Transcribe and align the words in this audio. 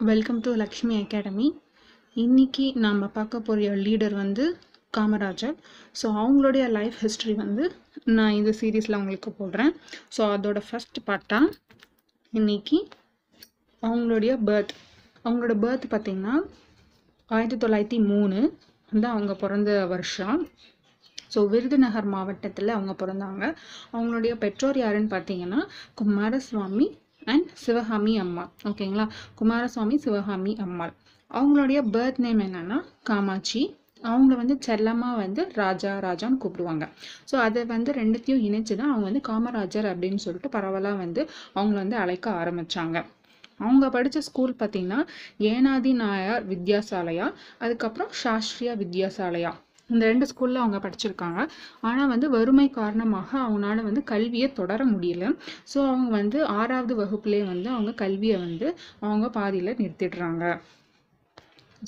Welcome 0.00 0.40
to 0.40 0.54
Lakshmi 0.54 0.94
academy 1.00 1.46
இன்னைக்கு 2.16 2.72
நாம் 2.74 2.98
பார்க்க 3.12 3.38
போகிற 3.40 3.76
லீடர் 3.76 4.14
வந்து 4.14 4.58
காமராஜர். 4.92 5.54
ஸோ 5.94 6.06
அவங்களுடைய 6.14 6.64
லைஃப் 6.68 6.96
ஹிஸ்ட்ரி 7.00 7.34
வந்து 7.34 7.64
நான் 8.04 8.32
இந்த 8.32 8.52
சீரீஸில் 8.60 8.98
உங்களுக்கு 8.98 9.30
போடுறேன். 9.30 9.72
ஸோ 10.16 10.20
அதோட 10.34 10.60
ஃபஸ்ட் 10.66 11.00
பார்ட்டாக 11.04 11.48
இன்னைக்கு 12.32 12.78
அவங்களுடைய 13.82 14.34
பர்த் 14.44 14.74
அவங்களோட 15.24 15.56
பர்த் 15.64 15.86
பார்த்திங்கன்னா 15.94 16.36
ஆயிரத்தி 17.30 17.66
தொள்ளாயிரத்தி 17.66 18.00
மூணு 18.04 18.38
வந்து 18.92 19.08
அவங்க 19.08 19.34
பிறந்த 19.34 19.86
வருஷம். 19.86 20.48
ஸோ 21.34 21.48
விருதுநகர் 21.48 22.04
மாவட்டத்தில் 22.04 22.68
அவங்க 22.68 23.06
பிறந்தாங்க. 23.06 23.44
அவங்களுடைய 23.92 24.34
பெற்றோர் 24.34 24.78
யாருன்னு 24.78 25.14
பார்த்தீங்கன்னா 25.16 25.62
குமாரசுவாமி 25.94 26.88
அண்ட் 27.26 27.48
சிவகாமி 27.64 28.12
அம்மாள். 28.18 28.50
ஓகேங்களா 28.70 29.06
குமாரசுவாமி 29.40 29.96
சிவகாமி 29.96 30.52
அம்மாள். 30.66 30.94
அவங்களுடைய 31.30 31.80
பர்த் 31.94 32.20
நேம் 32.24 32.42
என்னன்னா 32.46 32.78
காமாட்சி. 33.02 33.62
அவங்கள 34.02 34.34
வந்து 34.36 34.54
செல்லமாக 34.60 35.20
வந்து 35.22 35.42
ராஜா 35.54 35.92
ராஜான்னு 36.06 36.40
கூப்பிடுவாங்க. 36.42 36.84
ஸோ 37.30 37.34
அதை 37.46 37.60
வந்து 37.64 37.92
ரெண்டுத்தையும் 37.92 38.44
இணைச்சு 38.48 38.74
தான் 38.76 38.92
அவங்க 38.92 39.06
வந்து 39.10 39.22
காமராஜர் 39.28 39.88
அப்படின்னு 39.92 40.22
சொல்லிட்டு 40.24 40.50
பரவலாக 40.56 41.02
வந்து 41.04 41.22
அவங்கள 41.54 41.76
வந்து 41.84 41.96
அழைக்க 41.96 42.30
ஆரம்பித்தாங்க 42.42 42.98
அவங்க 43.58 43.86
படித்த 43.90 44.20
ஸ்கூல் 44.20 44.52
பார்த்திங்கன்னா 44.60 45.00
ஏனாதி 45.50 45.92
நாயார் 46.00 46.44
வித்யாசாலையா 46.50 47.26
அதுக்கப்புறம் 47.58 48.10
சாஸ்திரியா 48.22 48.72
வித்யாசாலையா. 48.82 49.52
இந்த 49.90 50.02
ரெண்டு 50.10 50.26
ஸ்கூலில் 50.30 50.62
அவங்க 50.62 50.78
படிச்சிருக்காங்க. 50.84 51.40
ஆனால் 51.88 52.10
வந்து 52.12 52.26
வறுமை 52.36 52.66
காரணமாக 52.78 53.30
அவங்களால 53.42 53.82
வந்து 53.88 54.02
கல்வியை 54.12 54.48
தொடர 54.60 54.80
முடியல. 54.94 55.24
ஸோ 55.72 55.78
அவங்க 55.90 56.10
வந்து 56.20 56.38
ஆறாவது 56.60 56.94
வகுப்புலேயே 57.02 57.44
வந்து 57.52 57.68
அவங்க 57.74 57.92
கல்வியை 58.04 58.38
வந்து 58.46 58.66
அவங்க 59.06 59.28
பாதியில் 59.38 59.78
நிறுத்திடுறாங்க. 59.82 60.44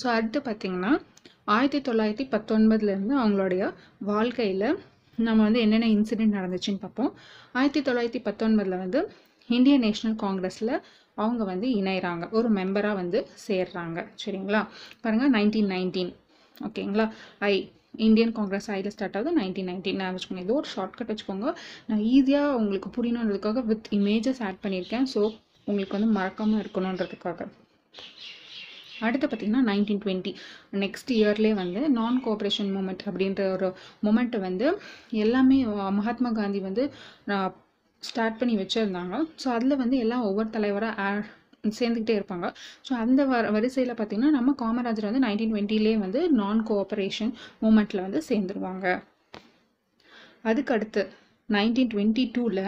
ஸோ 0.01 0.06
அடுத்து 0.16 0.41
பார்த்திங்கன்னா 0.48 0.92
ஆயிரத்தி 1.56 1.81
தொள்ளாயிரத்தி 1.89 2.27
பத்தொன்பதுலேருந்து 2.34 3.14
அவங்களுடைய 3.23 3.62
வாழ்க்கையில் 4.11 4.69
நம்ம 5.27 5.39
வந்து 5.47 5.61
என்னென்ன 5.64 5.86
இன்சிடெண்ட் 5.95 6.36
நடந்துச்சுன்னு 6.39 6.83
பார்ப்போம். 6.84 7.11
ஆயிரத்தி 7.58 7.80
தொள்ளாயிரத்தி 7.86 8.20
பத்தொன்பதில் 8.28 8.83
வந்து 8.84 9.01
இந்தியன் 9.48 9.84
நேஷ்னல் 9.86 10.17
காங்கிரஸில் 10.25 10.75
அவங்க 11.23 11.42
வந்து 11.45 11.69
இணைகிறாங்க 11.78 12.25
ஒரு 12.30 12.48
மெம்பராக 12.58 12.98
வந்து 13.01 13.19
சேர்றாங்க. 13.47 13.98
சரிங்களா? 14.23 14.61
பாருங்கள் 15.03 15.33
நைன்டீன் 15.36 15.73
நைன்டீன் 15.75 16.12
ஓகேங்களா? 16.67 17.06
ஐ 17.51 17.55
இந்தியன் 17.94 18.34
காங்கிரஸ் 18.39 18.69
ஐடியில் 18.77 18.94
ஸ்டார்ட் 18.94 19.17
ஆகுது 19.19 19.31
நைன்டீன் 19.39 19.69
நைன்டீன் 19.70 20.00
நான் 20.03 20.14
வச்சுக்கோங்க. 20.17 20.44
ஏதோ 20.47 20.56
ஒரு 20.61 20.69
ஷார்ட்கட் 20.75 21.11
வச்சுக்கோங்க. 21.12 21.48
நான் 21.91 22.03
ஈஸியாக 22.14 22.56
உங்களுக்கு 22.61 22.91
புரியணுன்றதுக்காக 22.97 23.62
வித் 23.70 23.89
இமேஜஸ் 23.98 24.42
ஆட் 24.48 24.61
பண்ணியிருக்கேன். 24.64 25.06
ஸோ 25.14 25.22
உங்களுக்கு 25.70 25.97
வந்து 25.98 26.11
மறக்காமல் 26.19 26.61
இருக்கணுன்றதுக்காக. 26.64 27.41
அடுத்து 29.06 29.27
பார்த்திங்கன்னா 29.27 29.64
நைன்டீன் 29.70 30.03
டுவெண்ட்டி 30.05 30.30
நெக்ஸ்ட் 30.84 31.11
இயர்லேயே 31.17 31.55
வந்து 31.62 31.80
நான் 31.98 32.17
கோஆப்ரேஷன் 32.25 32.70
மூமெண்ட் 32.77 33.03
அப்படின்ற 33.08 33.42
ஒரு 33.56 33.69
மூமெண்ட்டை 34.06 34.39
வந்து 34.47 34.67
எல்லாமே 35.25 35.58
மகாத்மா 35.98 36.30
காந்தி 36.39 36.61
வந்து 36.69 36.84
ஸ்டார்ட் 38.02 38.41
பண்ணி 38.41 38.55
வச்சுருந்தாங்க. 38.62 39.14
ஸோ 39.42 39.47
அதில் 39.56 39.80
வந்து 39.83 39.97
எல்லாம் 40.05 40.27
ஒவ்வொரு 40.30 40.48
தலைவராக 40.56 41.06
சேர்ந்துக்கிட்டே 41.64 42.17
இருப்பாங்க. 42.19 42.47
ஸோ 42.89 42.92
அந்த 42.95 43.25
வ 43.25 43.51
வரிசையில் 43.51 43.95
பார்த்திங்கன்னா 43.95 44.31
நம்ம 44.31 44.55
காமராஜர் 44.59 45.09
வந்து 45.11 45.25
நைன்டீன் 45.27 45.53
டுவெண்ட்டிலே 45.55 45.98
வந்து 45.98 46.31
நான் 46.31 46.61
கோஆப்ரேஷன் 46.67 47.33
மூமெண்ட்டில் 47.62 48.05
வந்து 48.06 48.23
சேர்ந்துருவாங்க. 48.28 48.87
அதுக்கு 50.42 50.75
அடுத்து 50.75 51.03
நைன்டீன் 51.48 51.91
டுவெண்ட்டி 51.95 52.25
டூவில் 52.34 52.64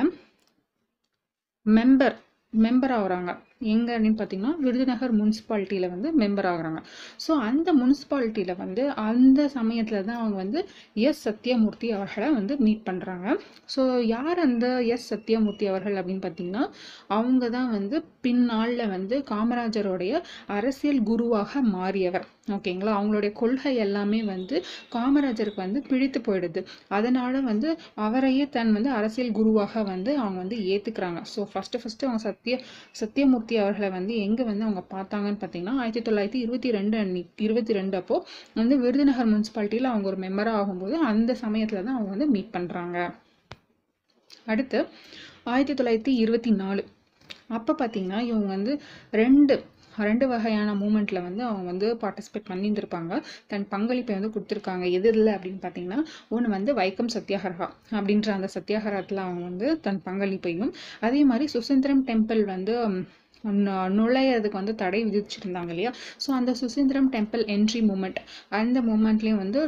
மெம்பர் 1.66 2.16
மெம்பர் 2.52 2.90
ஆகிறாங்க 2.90 3.32
எங்கே 3.60 3.92
அப்படின்னு 3.94 4.18
பார்த்தீங்கன்னா 4.20 4.52
விருதுநகர் 4.64 5.12
முனிசிபாலிட்டியில் 5.18 5.90
வந்து 5.94 6.08
மெம்பர் 6.22 6.48
ஆகுறாங்க. 6.50 6.80
ஸோ 7.24 7.32
அந்த 7.48 7.68
முனிசிபாலிட்டியில் 7.72 8.54
வந்து 8.56 8.82
அந்த 9.08 9.48
சமயத்தில் 9.48 10.06
தான் 10.08 10.20
அவங்க 10.20 10.36
வந்து 10.36 10.60
எஸ். 11.08 11.22
சத்யமூர்த்தி 11.28 11.88
அவர்களை 11.96 12.28
வந்து 12.38 12.56
மீட் 12.66 12.86
பண்ணுறாங்க 12.88 13.26
ஸோ 13.74 13.82
யார் 14.06 14.40
அந்த 14.46 14.66
எஸ். 14.94 15.08
சத்யமூர்த்தி 15.12 15.66
அவர்கள் 15.72 15.98
அப்படின்னு 16.00 16.24
பார்த்தீங்கன்னா 16.26 16.64
அவங்க 17.18 17.50
தான் 17.50 17.70
வந்து 17.70 17.96
பின்னாளில் 18.22 18.92
வந்து 18.96 19.16
காமராஜருடைய 19.32 20.14
அரசியல் 20.58 21.02
குருவாக 21.02 21.62
மாறியவர். 21.76 22.26
ஓகேங்களா? 22.56 22.92
அவங்களுடைய 22.98 23.32
கொள்கை 23.40 23.72
எல்லாமே 23.84 24.20
வந்து 24.30 24.56
காமராஜருக்கு 24.94 25.60
வந்து 25.64 25.80
பிடித்து 25.90 26.20
போயிடுது. 26.26 26.60
அதனால் 26.96 27.38
வந்து 27.50 27.68
அவரையே 28.06 28.44
தன் 28.56 28.72
வந்து 28.72 28.90
அரசியல் 28.98 29.32
குருவாக 29.38 29.82
வந்து 29.92 30.12
அவங்க 30.22 30.38
வந்து 30.44 30.58
ஏற்றுக்கிறாங்க 30.74 31.22
ஸோ 31.34 31.42
ஃபஸ்ட்டு 31.52 31.80
ஃபஸ்ட்டு 31.82 32.08
அவங்க 32.08 32.22
சத்ய 32.26 32.56
சத்யமூர்த்தி 33.00 33.56
அவர்களை 33.62 33.90
வந்து 33.98 34.14
எங்கே 34.26 34.46
வந்து 34.50 34.66
அவங்க 34.68 34.84
பார்த்தாங்கன்னு 34.94 35.40
பார்த்தீங்கன்னா 35.42 35.76
ஆயிரத்தி 35.82 36.04
தொள்ளாயிரத்தி 36.08 36.42
இருபத்தி 36.44 36.70
ரெண்டு 36.78 36.98
அன்னி 37.02 37.24
இருபத்தி 37.46 37.72
ரெண்டு 37.72 37.96
அப்போது 38.00 38.24
வந்து 38.60 38.76
விருதுநகர் 38.84 39.32
முனிசிபாலிட்டியில் 39.32 39.90
அவங்க 39.92 40.08
ஒரு 40.12 40.20
மெம்பராக 40.26 40.60
ஆகும்போது 40.60 40.96
அந்த 41.10 41.34
சமயத்தில் 41.44 41.84
தான் 41.84 41.96
அவங்க 41.96 42.10
வந்து 42.16 42.28
மீட் 42.36 42.54
பண்ணுறாங்க 42.56 42.98
அடுத்து 44.46 44.78
ஆயிரத்தி 45.44 45.74
தொள்ளாயிரத்தி 45.78 46.12
இருபத்தி 46.22 46.50
நாலு. 46.62 46.82
அப்போ 47.56 47.72
பார்த்தீங்கன்னா 47.78 48.18
இவங்க 48.20 48.48
வந்து 48.56 48.72
ரெண்டு 49.12 49.54
ரெண்டு 50.08 50.26
வகையான 50.32 50.74
மூமெண்ட்டில் 50.82 51.22
வந்து 51.26 51.42
அவங்க 51.48 51.66
வந்து 51.72 51.88
பார்ட்டிசிபேட் 52.02 52.48
பண்ணியிருந்திருப்பாங்க. 52.50 53.12
தன் 53.52 53.66
பங்களிப்பை 53.74 54.14
வந்து 54.18 54.32
கொடுத்துருக்காங்க. 54.34 54.84
எது 54.98 55.08
இல்லை 55.16 55.32
அப்படின்னு 55.36 55.62
பார்த்தீங்கன்னா 55.64 56.00
ஒன்று 56.34 56.54
வந்து 56.56 56.72
வைக்கம் 56.80 57.12
சத்தியாகிரகா 57.16 57.68
அப்படின்ற 57.98 58.30
அந்த 58.38 58.50
சத்தியாகிரகத்தில் 58.56 59.24
அவங்க 59.26 59.42
வந்து 59.50 59.68
தன் 59.86 60.02
பங்களிப்பையும் 60.08 60.72
அதே 61.08 61.22
மாதிரி 61.30 61.46
சுசீந்திரம் 61.56 62.04
டெம்பிள் 62.10 62.44
வந்து 62.54 62.76
நுழையிறதுக்கு 63.98 64.58
வந்து 64.60 64.74
தடை 64.80 64.98
விதிச்சிருந்தாங்க 65.06 65.72
இல்லையா? 65.74 65.92
ஸோ 66.24 66.30
அந்த 66.38 66.52
சுசீந்திரம் 66.60 67.08
டெம்பிள் 67.14 67.44
என்ட்ரி 67.54 67.80
மூமெண்ட் 67.90 68.18
அந்த 68.58 68.80
மூமெண்ட்லேயும் 68.88 69.42
வந்து 69.44 69.60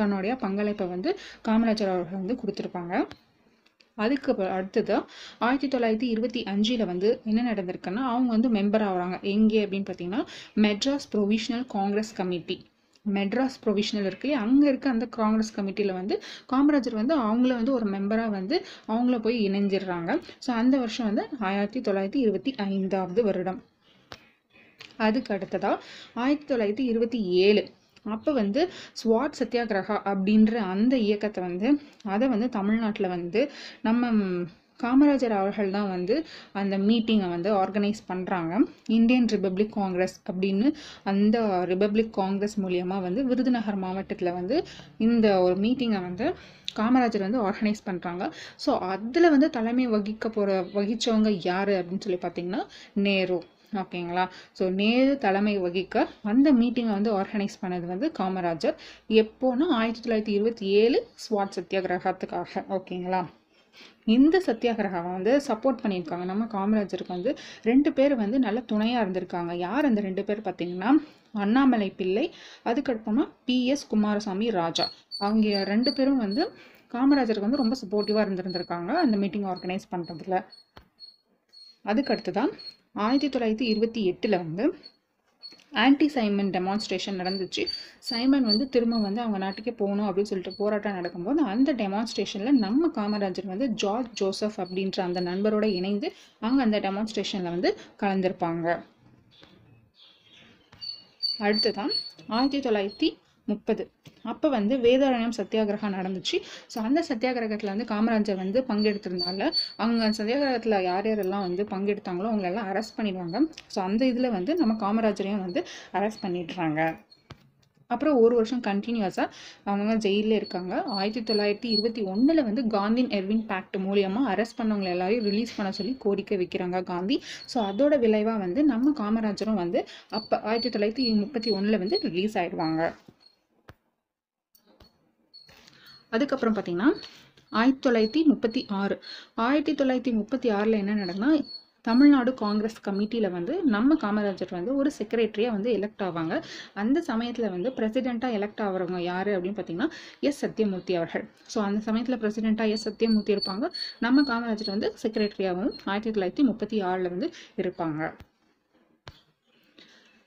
தன்னுடைய 0.00 0.34
பங்களிப்பை 0.44 0.86
வந்து 0.94 1.12
காமராஜர் 1.48 1.94
அவர்கள் 1.94 2.22
வந்து 2.22 2.38
கொடுத்துருப்பாங்க. 2.42 2.94
அதுக்கு 4.04 4.30
அடுத்தது 4.56 4.96
ஆயிரத்தி 5.46 5.68
தொள்ளாயிரத்தி 5.74 6.08
இருபத்தி 6.14 6.42
அஞ்சில் 6.52 6.88
வந்து 6.92 7.10
என்ன 7.30 7.44
நடந்திருக்குன்னா 7.50 8.02
அவங்க 8.12 8.30
வந்து 8.36 8.50
மெம்பர் 8.58 8.86
ஆகிறாங்க. 8.88 9.18
எங்கே 9.34 9.60
அப்படின்னு 9.66 9.88
பார்த்தீங்கன்னா 9.90 10.24
Madras 10.66 11.08
provisional 11.14 11.64
Congress 11.76 12.12
committee 12.20 12.58
Madras 13.06 13.56
provisional 13.64 14.06
இருக்கு. 14.08 14.26
இல்லையா 14.28 14.40
அங்கே 14.46 14.66
இருக்க 14.70 14.86
அந்த 14.94 15.06
காங்கிரஸ் 15.18 15.52
கமிட்டியில் 15.56 15.92
வந்து 15.98 16.14
காமராஜர் 16.52 17.00
வந்து 17.00 17.14
அவங்கள 17.26 17.52
வந்து 17.60 17.72
ஒரு 17.78 17.86
மெம்பராக 17.94 18.34
வந்து 18.38 18.56
அவங்கள 18.92 19.18
போய் 19.26 19.38
இணைஞ்சிடுறாங்க. 19.48 20.10
ஸோ 20.46 20.50
அந்த 20.62 20.74
வருஷம் 20.84 21.08
வந்து 21.10 21.24
ஆயிரத்தி 21.50 21.80
தொள்ளாயிரத்தி 21.86 22.20
இருபத்தி 22.26 22.52
ஐந்தாவது 22.68 23.22
வருடம். 23.28 23.60
அதுக்கு 25.06 25.32
அடுத்ததாக 25.34 25.82
ஆயிரத்தி 26.22 26.46
தொள்ளாயிரத்தி 26.50 26.86
இருபத்தி 26.92 27.18
ஏழு. 27.46 27.62
அப்போ 28.08 28.32
வந்து 28.32 28.62
ஸ்வாட் 29.02 29.38
சத்தியாகிரகா 29.40 29.96
அப்படின்ற 30.10 30.54
அந்த 30.68 30.94
இயக்கத்தை 31.06 31.42
வந்து 31.42 31.68
அதை 32.08 32.28
வந்து 32.28 32.48
தமிழ்நாட்டில் 32.50 33.14
வந்து 33.16 33.42
நம்ம 33.82 34.12
காமராஜர் 34.80 35.32
அவர்கள் 35.32 35.70
தான் 35.70 35.88
வந்து 35.88 36.16
அந்த 36.52 36.74
மீட்டிங்கை 36.78 37.28
வந்து 37.28 37.50
ஆர்கனைஸ் 37.54 38.00
பண்ணுறாங்க 38.08 38.52
இந்தியன் 38.88 39.26
ரிப்பப்ளிக் 39.26 39.72
காங்கிரஸ் 39.78 40.14
அப்படின்னு 40.28 40.66
அந்த 41.04 41.38
ரிப்பப்ளிக் 41.64 42.12
காங்கிரஸ் 42.12 42.56
மூலியமாக 42.64 43.04
வந்து 43.06 43.22
விருதுநகர் 43.24 43.82
மாவட்டத்தில் 43.84 44.36
வந்து 44.36 44.58
இந்த 44.98 45.26
ஒரு 45.40 45.56
மீட்டிங்கை 45.64 46.02
வந்து 46.02 46.28
காமராஜர் 46.76 47.26
வந்து 47.26 47.42
ஆர்கனைஸ் 47.42 47.86
பண்ணுறாங்க 47.86 48.24
ஸோ 48.64 48.70
அதில் 48.88 49.32
வந்து 49.34 49.48
தலைமை 49.50 49.86
வகிக்க 49.94 50.26
போகிற 50.28 50.58
வகித்தவங்க 50.74 51.30
யார் 51.44 51.72
அப்படின்னு 51.78 52.04
சொல்லி 52.06 52.20
பார்த்தீங்கன்னா 52.22 52.62
நேரு. 53.06 53.38
ஓகேங்களா? 53.72 54.28
ஸோ 54.58 54.72
நேரு 54.72 55.18
தலைமை 55.18 55.58
வகிக்க 55.58 56.06
அந்த 56.22 56.52
மீட்டிங்கை 56.52 56.92
வந்து 56.98 57.20
ஆர்கனைஸ் 57.20 57.56
பண்ணது 57.62 57.86
வந்து 57.86 58.12
காமராஜர். 58.18 58.76
எப்போன்னா 59.08 59.66
ஆயிரத்தி 59.80 60.02
தொள்ளாயிரத்தி 60.04 60.28
இருபத்தி 60.28 60.66
ஏழு 60.66 61.08
ஸ்வாட் 61.24 61.56
சத்தியாகிரகத்துக்காக. 61.58 62.64
ஓகேங்களா? 62.68 63.20
இந்த 64.04 64.42
சத்தியாகிரகம் 64.46 65.12
வந்து 65.12 65.42
சப்போர்ட் 65.48 65.82
பண்ணியிருக்காங்க. 65.82 66.24
நம்ம 66.24 66.44
காமராஜருக்கு 66.44 67.16
வந்து 67.16 67.36
ரெண்டு 67.62 67.92
பேர் 67.92 68.14
வந்து 68.14 68.38
நல்ல 68.38 68.60
துணையாக 68.60 69.02
இருந்திருக்காங்க. 69.04 69.52
யார் 69.56 69.84
அந்த 69.84 70.00
ரெண்டு 70.00 70.24
பேர் 70.24 70.40
பார்த்தீங்கன்னா 70.40 70.92
அண்ணாமலை 71.32 71.90
பிள்ளை 71.90 72.32
அதுக்கப்புறமா 72.64 73.28
பி. 73.44 73.66
எஸ். 73.66 73.86
குமாரசாமி 73.86 74.50
ராஜா. 74.50 74.86
அவங்க 75.18 75.64
ரெண்டு 75.64 75.92
பேரும் 75.92 76.16
வந்து 76.16 76.52
காமராஜருக்கு 76.94 77.40
வந்து 77.40 77.56
ரொம்ப 77.56 77.76
சப்போர்ட்டிவாக 77.82 78.24
இருந்திருந்திருக்காங்க. 78.26 78.90
அந்த 79.04 79.16
மீட்டிங் 79.16 79.44
ஆர்கனைஸ் 79.44 79.86
பண்ணுறதுல 79.90 80.36
அதுக்கடுத்து 81.84 82.30
தான் 82.30 82.52
ஆயிரத்தி 82.92 83.38
தொள்ளாயிரத்தி 83.38 83.68
இருபத்தி 83.68 84.04
எட்டில் 84.04 84.36
வந்து 84.36 84.78
ஆன்டி 85.72 86.08
சைமன் 86.08 86.50
டெமான்ஸ்ட்ரேஷன் 86.50 87.18
நடந்துச்சு. 87.18 87.66
சைமன் 87.98 88.44
வந்து 88.44 88.68
திரும்ப 88.68 88.98
வந்து 88.98 89.20
அவங்க 89.20 89.38
நாட்டுக்கே 89.38 89.72
போகணும் 89.72 90.06
அப்படின்னு 90.06 90.22
சொல்லிட்டு 90.22 90.56
போராட்டம் 90.58 90.92
நடக்கும்போது 90.92 91.42
அந்த 91.42 91.74
டெமான்ஸ்ட்ரேஷனில் 91.74 92.50
நம்ம 92.50 92.88
காமராஜர் 92.94 93.46
வந்து 93.46 93.68
ஜார்ஜ் 93.68 94.12
ஜோசப் 94.12 94.60
அப்படின்ற 94.60 95.00
அந்த 95.00 95.20
நண்பரோட 95.20 95.64
இணைந்து 95.64 96.12
அவங்க 96.40 96.62
அந்த 96.62 96.80
டெமான்ஸ்ட்ரேஷனில் 96.80 97.42
வந்து 97.42 97.78
கலந்துருப்பாங்க. 98.00 98.82
அடுத்ததான் 101.38 101.90
ஆயிரத்தி 102.28 102.70
தொள்ளாயிரத்தி 102.70 103.18
முப்பது. 103.50 103.84
அப்போ 104.32 104.46
வந்து 104.56 104.74
வேதாரண்யம் 104.86 105.36
சத்தியாகிரகம் 105.40 105.96
நடந்துச்சு. 105.98 106.36
ஸோ 106.72 106.78
அந்த 106.86 107.00
சத்தியாகிரகத்தில் 107.10 107.72
வந்து 107.72 107.88
காமராஜர் 107.92 108.42
வந்து 108.44 108.60
பங்கெடுத்திருந்தால 108.70 109.42
அவங்க 109.82 110.10
சத்தியாகிரகத்தில் 110.20 110.84
யார் 110.90 111.08
யாரெல்லாம் 111.10 111.46
வந்து 111.48 111.64
பங்கெடுத்தாங்களோ 111.74 112.30
அவங்களெல்லாம் 112.32 112.70
அரெஸ்ட் 112.72 112.96
பண்ணிடுவாங்க. 112.98 113.40
ஸோ 113.74 113.80
அந்த 113.88 114.04
இதில் 114.12 114.34
வந்து 114.38 114.54
நம்ம 114.62 114.76
காமராஜரையும் 114.86 115.44
வந்து 115.46 115.62
அரெஸ்ட் 116.00 116.24
பண்ணிடுறாங்க. 116.24 116.80
அப்புறம் 117.90 118.16
ஒரு 118.22 118.34
வருஷம் 118.38 118.62
கண்டினியூஸாக 118.66 119.34
அவங்க 119.68 119.92
ஜெயிலில் 120.06 120.36
இருக்காங்க. 120.38 120.72
ஆயிரத்தி 120.96 121.20
தொள்ளாயிரத்தி 121.28 121.68
இருபத்தி 121.74 122.02
ஒன்றில் 122.12 122.42
வந்து 122.48 122.62
காந்தின் 122.74 123.08
எர்வின் 123.18 123.44
பேக்ட் 123.50 123.76
மூலியமாக 123.86 124.30
அரெஸ்ட் 124.32 124.58
பண்ணவங்களை 124.58 124.90
எல்லாரையும் 124.96 125.26
ரிலீஸ் 125.28 125.54
பண்ண 125.56 125.70
சொல்லி 125.78 125.94
கோரிக்கை 126.04 126.38
வைக்கிறாங்க 126.42 126.80
காந்தி. 126.92 127.16
ஸோ 127.52 127.58
அதோட 127.70 127.96
விளைவாக 128.04 128.38
வந்து 128.44 128.62
நம்ம 128.72 128.92
காமராஜரும் 129.02 129.60
வந்து 129.64 129.80
அப்போ 130.18 130.36
ஆயிரத்தி 130.50 130.72
தொள்ளாயிரத்தி 130.74 131.06
முப்பத்தி 131.22 131.50
ஒன்றில் 131.50 131.82
வந்து 131.84 131.98
ரிலீஸ் 132.08 132.36
ஆயிடுவாங்க. 132.38 132.82
அதுக்கப்புறம் 136.10 136.56
பார்த்தீங்கன்னா 136.56 136.90
ஆயிரத்தி 137.52 137.82
தொள்ளாயிரத்தி 137.84 138.24
முப்பத்தி 138.24 138.66
ஆறு. 138.80 138.96
ஆயிரத்தி 139.34 139.72
தொள்ளாயிரத்தி 139.74 140.12
முப்பத்தி 140.12 140.48
ஆறில் 140.48 140.80
என்ன 140.82 140.94
நடக்குன்னா 141.04 141.30
தமிழ்நாடு 141.84 142.34
காங்கிரஸ் 142.34 142.76
கமிட்டியில் 142.86 143.30
வந்து 143.30 143.62
நம்ம 143.74 143.94
காமராஜர் 143.94 144.50
வந்து 144.50 144.76
ஒரு 144.76 144.90
செக்ரட்டரியாக 144.98 145.54
வந்து 145.56 145.70
எலெக்ட் 145.78 146.02
ஆவாங்க. 146.06 146.34
அந்த 146.74 147.00
சமயத்தில் 147.00 147.50
வந்து 147.50 147.70
பிரசிடெண்ட்டாக 147.70 148.36
எலெக்ட் 148.38 148.62
ஆகிறவங்க 148.66 149.00
யார் 149.00 149.28
அப்படின்னு 149.28 149.58
பார்த்தீங்கன்னா 149.58 149.90
எஸ். 150.20 150.40
சத்யமூர்த்தி 150.44 150.94
அவர்கள். 150.94 151.24
ஸோ 151.54 151.58
அந்த 151.58 151.80
சமயத்தில் 151.80 152.18
பிரசிடெண்ட்டாக 152.18 152.68
எஸ். 152.68 152.88
சத்யமூர்த்தி 152.88 153.34
இருப்பாங்க. 153.36 153.68
நம்ம 153.98 154.22
காமராஜர் 154.22 154.74
வந்து 154.74 154.94
செக்ரட்டரியாகவும் 155.02 155.72
ஆயிரத்தி 155.84 156.20
தொள்ளாயிரத்தி 156.20 156.46
முப்பத்தி 156.50 156.80
ஆறில் 156.80 157.12
வந்து 157.14 157.30
இருப்பாங்க. 157.56 158.12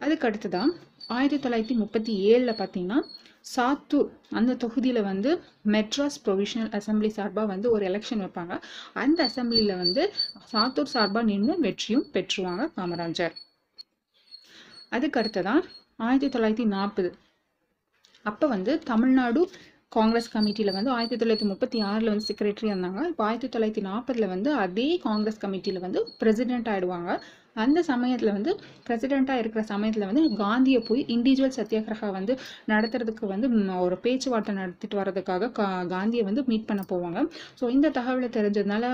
அதுக்கு 0.02 0.28
அடுத்ததான் 0.30 0.72
ஆயிரத்தி 1.08 1.50
தொள்ளாயிரத்தி 1.50 1.76
முப்பத்தி 1.76 2.14
ஏழில் 2.32 2.60
பார்த்தீங்கன்னா 2.62 3.00
சாத்தூர் 3.46 4.10
அந்த 4.40 4.56
தொகுதியில் 4.64 5.02
வந்து 5.02 5.32
மெட்ராஸ் 5.76 6.18
ப்ரொவிஷனல் 6.26 6.72
அசம்பிளி 6.78 7.10
சார்பாக 7.18 7.48
வந்து 7.54 7.68
ஒரு 7.72 7.84
எலெக்ஷன் 7.90 8.22
வைப்பாங்க. 8.24 8.56
அந்த 9.04 9.20
அசம்பிளியில் 9.30 9.82
வந்து 9.84 10.04
சாத்தூர் 10.52 10.94
சார்பாக 10.94 11.26
நின்று 11.32 11.56
வெற்றியும் 11.66 12.06
பெற்றுவாங்க 12.16 12.66
காமராஜர். 12.78 13.36
அதுக்கு 14.90 15.20
அடுத்ததான் 15.22 15.62
ஆயிரத்தி 16.08 16.30
தொள்ளாயிரத்தி 16.36 16.68
நாற்பது. 16.76 17.10
அப்போ 18.26 18.48
வந்து 18.48 18.72
தமிழ்நாடு 18.92 19.42
காங்கிரஸ் 19.98 20.32
கமிட்டியில் 20.34 20.76
வந்து 20.76 20.92
ஆயிரத்தி 20.96 21.18
தொள்ளாயிரத்தி 21.22 21.48
முப்பத்தி 21.52 21.78
ஆறில் 21.92 22.12
வந்து 22.12 22.28
செக்ரட்டரி 22.30 22.68
இருந்தாங்க 22.72 23.02
இப்போ 23.12 23.24
ஆயிரத்தி 23.28 23.50
தொள்ளாயிரத்தி 23.54 23.84
நாற்பதில் 23.88 24.32
வந்து 24.34 24.50
அதே 24.64 24.90
காங்கிரஸ் 25.08 25.42
கமிட்டியில் 25.44 25.84
வந்து 25.86 26.02
பிரசிடென்ட் 26.20 26.70
ஆகிடுவாங்க 26.74 27.12
அந்த 27.56 27.80
சமயத்தில் 27.90 28.34
வந்து 28.36 28.52
பிரசிடெண்ட்டாக 28.88 29.42
இருக்கிற 29.42 29.62
சமயத்தில் 29.72 30.06
வந்து 30.10 30.24
காந்தியை 30.36 30.80
போய் 30.90 31.02
இண்டிவிஜுவல் 31.16 31.56
சத்தியாகிரகா 31.60 32.10
வந்து 32.18 32.34
நடத்துறதுக்கு 32.72 33.26
வந்து 33.34 33.48
ஒரு 33.86 33.98
பேச்சுவார்த்தை 34.06 34.54
நடத்திட்டு 34.56 35.00
வர்றதுக்காக 35.02 35.52
கா 35.60 35.68
காந்தியை 35.96 36.24
வந்து 36.30 36.44
மீட் 36.52 36.68
பண்ண 36.70 36.84
போவாங்க. 36.92 37.22
ஸோ 37.62 37.64
இந்த 37.70 37.90
தகவலை 37.90 38.30
தெரிஞ்சதுனால 38.38 38.86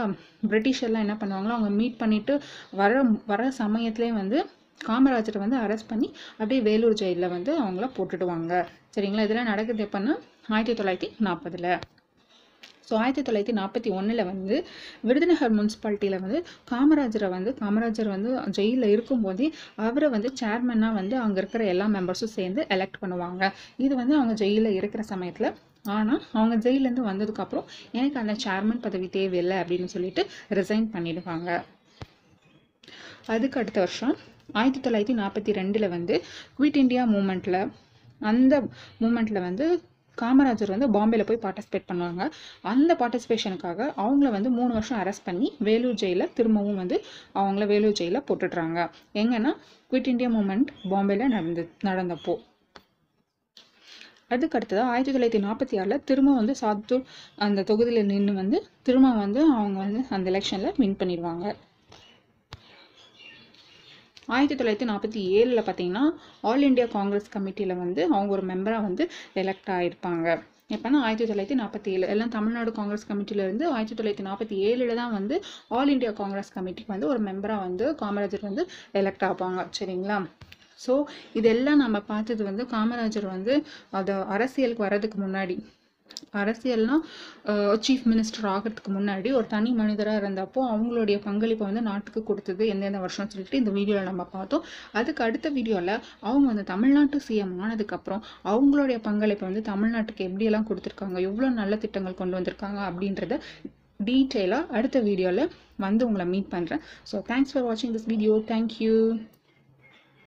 பிரிட்டிஷ் 0.51 0.83
எல்லாம் 0.87 1.05
என்ன 1.07 1.17
பண்ணுவாங்களோ 1.21 1.55
அவங்க 1.57 1.71
மீட் 1.81 1.99
பண்ணிட்டு 2.03 2.35
வர 2.81 3.03
வர 3.33 3.51
சமயத்துலேயே 3.59 4.13
வந்து 4.21 4.39
காமராஜரை 4.85 5.39
வந்து 5.43 5.57
அரெஸ்ட் 5.63 5.91
பண்ணி 5.91 6.07
அப்படியே 6.37 6.61
வேலூர் 6.61 6.99
ஜெயிலில் 7.03 7.33
வந்து 7.35 7.51
அவங்கள 7.61 7.85
போட்டுடுவாங்க. 7.97 8.53
சரிங்களா? 8.95 9.25
இதெல்லாம் 9.27 9.51
நடக்குது 9.51 9.85
எப்போன்னா 9.87 10.15
ஆயிரத்தி 10.49 10.75
தொள்ளாயிரத்தி 10.79 11.09
நாற்பதில் 11.27 11.69
ஸோ 12.89 12.93
ஆயிரத்தி 13.03 13.23
தொள்ளாயிரத்தி 13.27 13.55
நாற்பத்தி 13.59 13.89
ஒன்றில் 13.97 14.23
வந்து 14.29 14.55
விருதுநகர் 15.07 15.55
முனிசிபாலிட்டியில் 15.57 16.17
வந்து 16.25 16.39
காமராஜரை 16.71 17.29
வந்து 17.35 17.51
காமராஜர் 17.61 18.09
வந்து 18.15 18.29
ஜெயிலில் 18.57 18.93
இருக்கும்போதே 18.95 19.47
அவரை 19.87 20.09
வந்து 20.15 20.29
சேர்மனாக 20.41 20.97
வந்து 20.99 21.15
அங்கே 21.23 21.39
இருக்கிற 21.43 21.63
எல்லா 21.73 21.87
மெம்பர்ஸும் 21.95 22.35
சேர்ந்து 22.37 22.63
எலெக்ட் 22.75 23.01
பண்ணுவாங்க. 23.03 23.43
இது 23.85 23.93
வந்து 24.01 24.15
அவங்க 24.19 24.35
ஜெயிலில் 24.43 24.77
இருக்கிற 24.79 25.03
சமயத்தில். 25.13 25.49
ஆனால் 25.95 26.21
அவங்க 26.37 26.55
ஜெயிலேருந்து 26.65 27.03
வந்ததுக்கப்புறம் 27.09 27.67
எனக்கு 27.97 28.17
அந்த 28.21 28.33
சேர்மன் 28.45 28.81
பதவி 28.85 29.09
தேவையில்லை 29.17 29.57
அப்படின்னு 29.63 29.89
சொல்லிட்டு 29.95 30.23
ரிசைன் 30.59 30.87
பண்ணிடுவாங்க. 30.95 31.49
அதுக்கு 33.33 33.59
அடுத்த 33.61 33.79
வருஷம் 33.85 34.15
ஆயிரத்தி 34.59 34.81
தொள்ளாயிரத்தி 34.83 35.15
நாற்பத்தி 35.21 35.51
ரெண்டில் 35.59 35.87
வந்து 35.95 36.15
குவிட் 36.57 36.79
இண்டியா 36.81 37.03
மூமெண்ட்டில் 37.13 37.61
அந்த 38.29 38.53
மூமெண்ட்டில் 39.01 39.45
வந்து 39.47 39.65
காமராஜர் 40.21 40.73
வந்து 40.75 40.87
பாம்பேல 40.97 41.25
போய் 41.29 41.43
பார்ட்டிசிபேட் 41.45 41.87
பண்ணுவாங்க. 41.91 42.23
அந்த 42.73 42.97
பார்ட்டிசிபேஷனுக்காக 43.01 43.89
அவங்கள 44.03 44.29
வந்து 44.37 44.49
மூணு 44.49 44.71
வருஷம் 44.73 44.99
அரெஸ்ட் 45.03 45.27
பண்ணி 45.29 45.49
வேலூர் 45.67 45.99
ஜெயிலில் 46.03 46.33
திரும்பவும் 46.33 46.75
வந்து 46.75 46.99
அவங்கள 47.35 47.65
வேலூர் 47.73 47.97
ஜெயிலில் 48.01 48.27
போட்டுடுறாங்க. 48.27 48.79
எங்கன்னா 49.13 49.53
குவிட் 49.91 50.11
இந்தியா 50.13 50.29
மூமெண்ட் 50.29 50.69
பாம்பேல 50.91 51.27
நடந்து 51.35 51.65
நடந்தப்போ. 51.85 52.35
அதுக்கு 54.33 54.55
அடுத்ததாக 54.57 54.91
ஆயிரத்தி 54.93 55.11
தொள்ளாயிரத்தி 55.13 55.41
நாற்பத்தி 55.43 55.75
ஆறில் 55.81 56.03
திரும்ப 56.03 56.33
வந்து 56.33 56.53
சாத்தூர் 56.61 57.03
அந்த 57.45 57.63
தொகுதியில் 57.63 58.05
நின்று 58.05 58.33
வந்து 58.33 58.57
திரும்ப 58.87 59.11
வந்து 59.23 59.41
அவங்க 59.53 59.77
வந்து 59.79 59.99
அந்த 60.09 60.31
எலெக்ஷனில் 60.31 60.77
வின் 60.77 60.99
பண்ணிடுவாங்க. 60.99 61.45
ஆயிரத்தி 64.27 64.55
தொள்ளாயிரத்தி 64.55 64.87
நாற்பத்தி 64.89 65.19
ஏழில் 65.37 65.65
பார்த்தீங்கன்னா 65.67 66.05
ஆல் 66.41 66.65
இந்தியா 66.69 66.87
காங்கிரஸ் 66.95 67.33
கமிட்டியில் 67.35 67.75
வந்து 67.75 68.01
அவங்க 68.13 68.31
ஒரு 68.37 68.43
மெம்பராக 68.51 68.81
வந்து 68.81 69.03
எலெக்ட் 69.35 69.71
ஆகிருப்பாங்க 69.75 70.27
எப்போனா 70.75 71.01
ஆயிரத்தி 71.01 71.27
தொள்ளாயிரத்தி 71.29 71.57
நாற்பத்தி 71.59 71.89
ஏழு 71.95 72.05
எல்லாம் 72.13 72.33
தமிழ்நாடு 72.35 72.71
காங்கிரஸ் 72.71 73.07
கமிட்டியிலேருந்து 73.09 73.65
ஆயிரத்தி 73.75 73.97
தொள்ளாயிரத்தி 73.99 74.25
நாற்பத்தி 74.27 74.55
ஏழில் 74.69 74.99
தான் 75.01 75.13
வந்து 75.13 75.35
ஆல் 75.69 75.91
இந்தியா 75.93 76.11
காங்கிரஸ் 76.11 76.53
கமிட்டிக்கு 76.55 76.93
வந்து 76.95 77.07
ஒரு 77.07 77.21
மெம்பராக 77.29 77.65
வந்து 77.67 77.85
காமராஜர் 78.01 78.47
வந்து 78.49 78.65
எலெக்ட் 78.93 79.25
ஆவாங்க. 79.29 79.63
சரிங்களா? 79.79 80.17
ஸோ 80.85 80.93
இதெல்லாம் 81.33 81.81
நம்ம 81.83 81.99
பார்த்தது 82.11 82.43
வந்து 82.43 82.65
காமராஜர் 82.73 83.27
வந்து 83.35 83.53
அது 83.91 84.13
அரசியலுக்கு 84.35 84.85
வர்றதுக்கு 84.87 85.19
முன்னாடி. 85.25 85.55
அரசியல்னா 86.41 86.95
சீஃப் 87.85 88.05
மினிஸ்டர் 88.11 88.47
ஆகிறதுக்கு 88.53 88.91
முன்னாடி 88.97 89.29
ஒரு 89.33 89.47
தனி 89.53 89.69
மனிதராக 89.71 90.21
இருந்தப்போ 90.21 90.61
அவங்களுடைய 90.73 91.17
பங்களிப்பை 91.27 91.65
வந்து 91.69 91.83
நாட்டுக்கு 91.89 92.21
கொடுத்தது 92.23 92.63
எந்தெந்த 92.73 92.99
வருஷம்னு 93.05 93.31
சொல்லிட்டு 93.33 93.61
இந்த 93.61 93.71
வீடியோவில் 93.77 94.09
நம்ம 94.11 94.23
பார்த்தோம். 94.33 94.63
அதுக்கு 94.93 95.23
அடுத்த 95.27 95.47
வீடியோவில் 95.57 95.93
அவங்க 96.27 96.45
வந்து 96.47 96.65
தமிழ்நாட்டு 96.73 97.19
சிஎம் 97.27 97.55
ஆனதுக்கப்புறம் 97.63 98.23
அவங்களுடைய 98.43 98.99
பங்களிப்பை 99.07 99.45
வந்து 99.47 99.63
தமிழ்நாட்டுக்கு 99.71 100.27
எப்படியெல்லாம் 100.29 100.67
கொடுத்துருக்காங்க 100.69 101.19
எவ்வளோ 101.29 101.49
நல்ல 101.61 101.75
திட்டங்கள் 101.85 102.19
கொண்டு 102.21 102.37
வந்திருக்காங்க 102.39 102.81
அப்படின்றத 102.89 103.37
டீட்டெயிலாக 103.99 104.73
அடுத்த 104.77 104.97
வீடியோவில் 105.01 105.51
வந்து 105.79 106.05
உங்களை 106.07 106.25
மீட் 106.25 106.53
பண்ணுறேன் 106.53 106.83
ஸோ 107.11 107.17
தேங்க்ஸ் 107.31 107.53
ஃபார் 107.53 107.67
வாட்சிங் 107.69 107.95
திஸ் 107.95 108.09
வீடியோ 108.13 108.35
தேங்க்யூ 108.47 108.95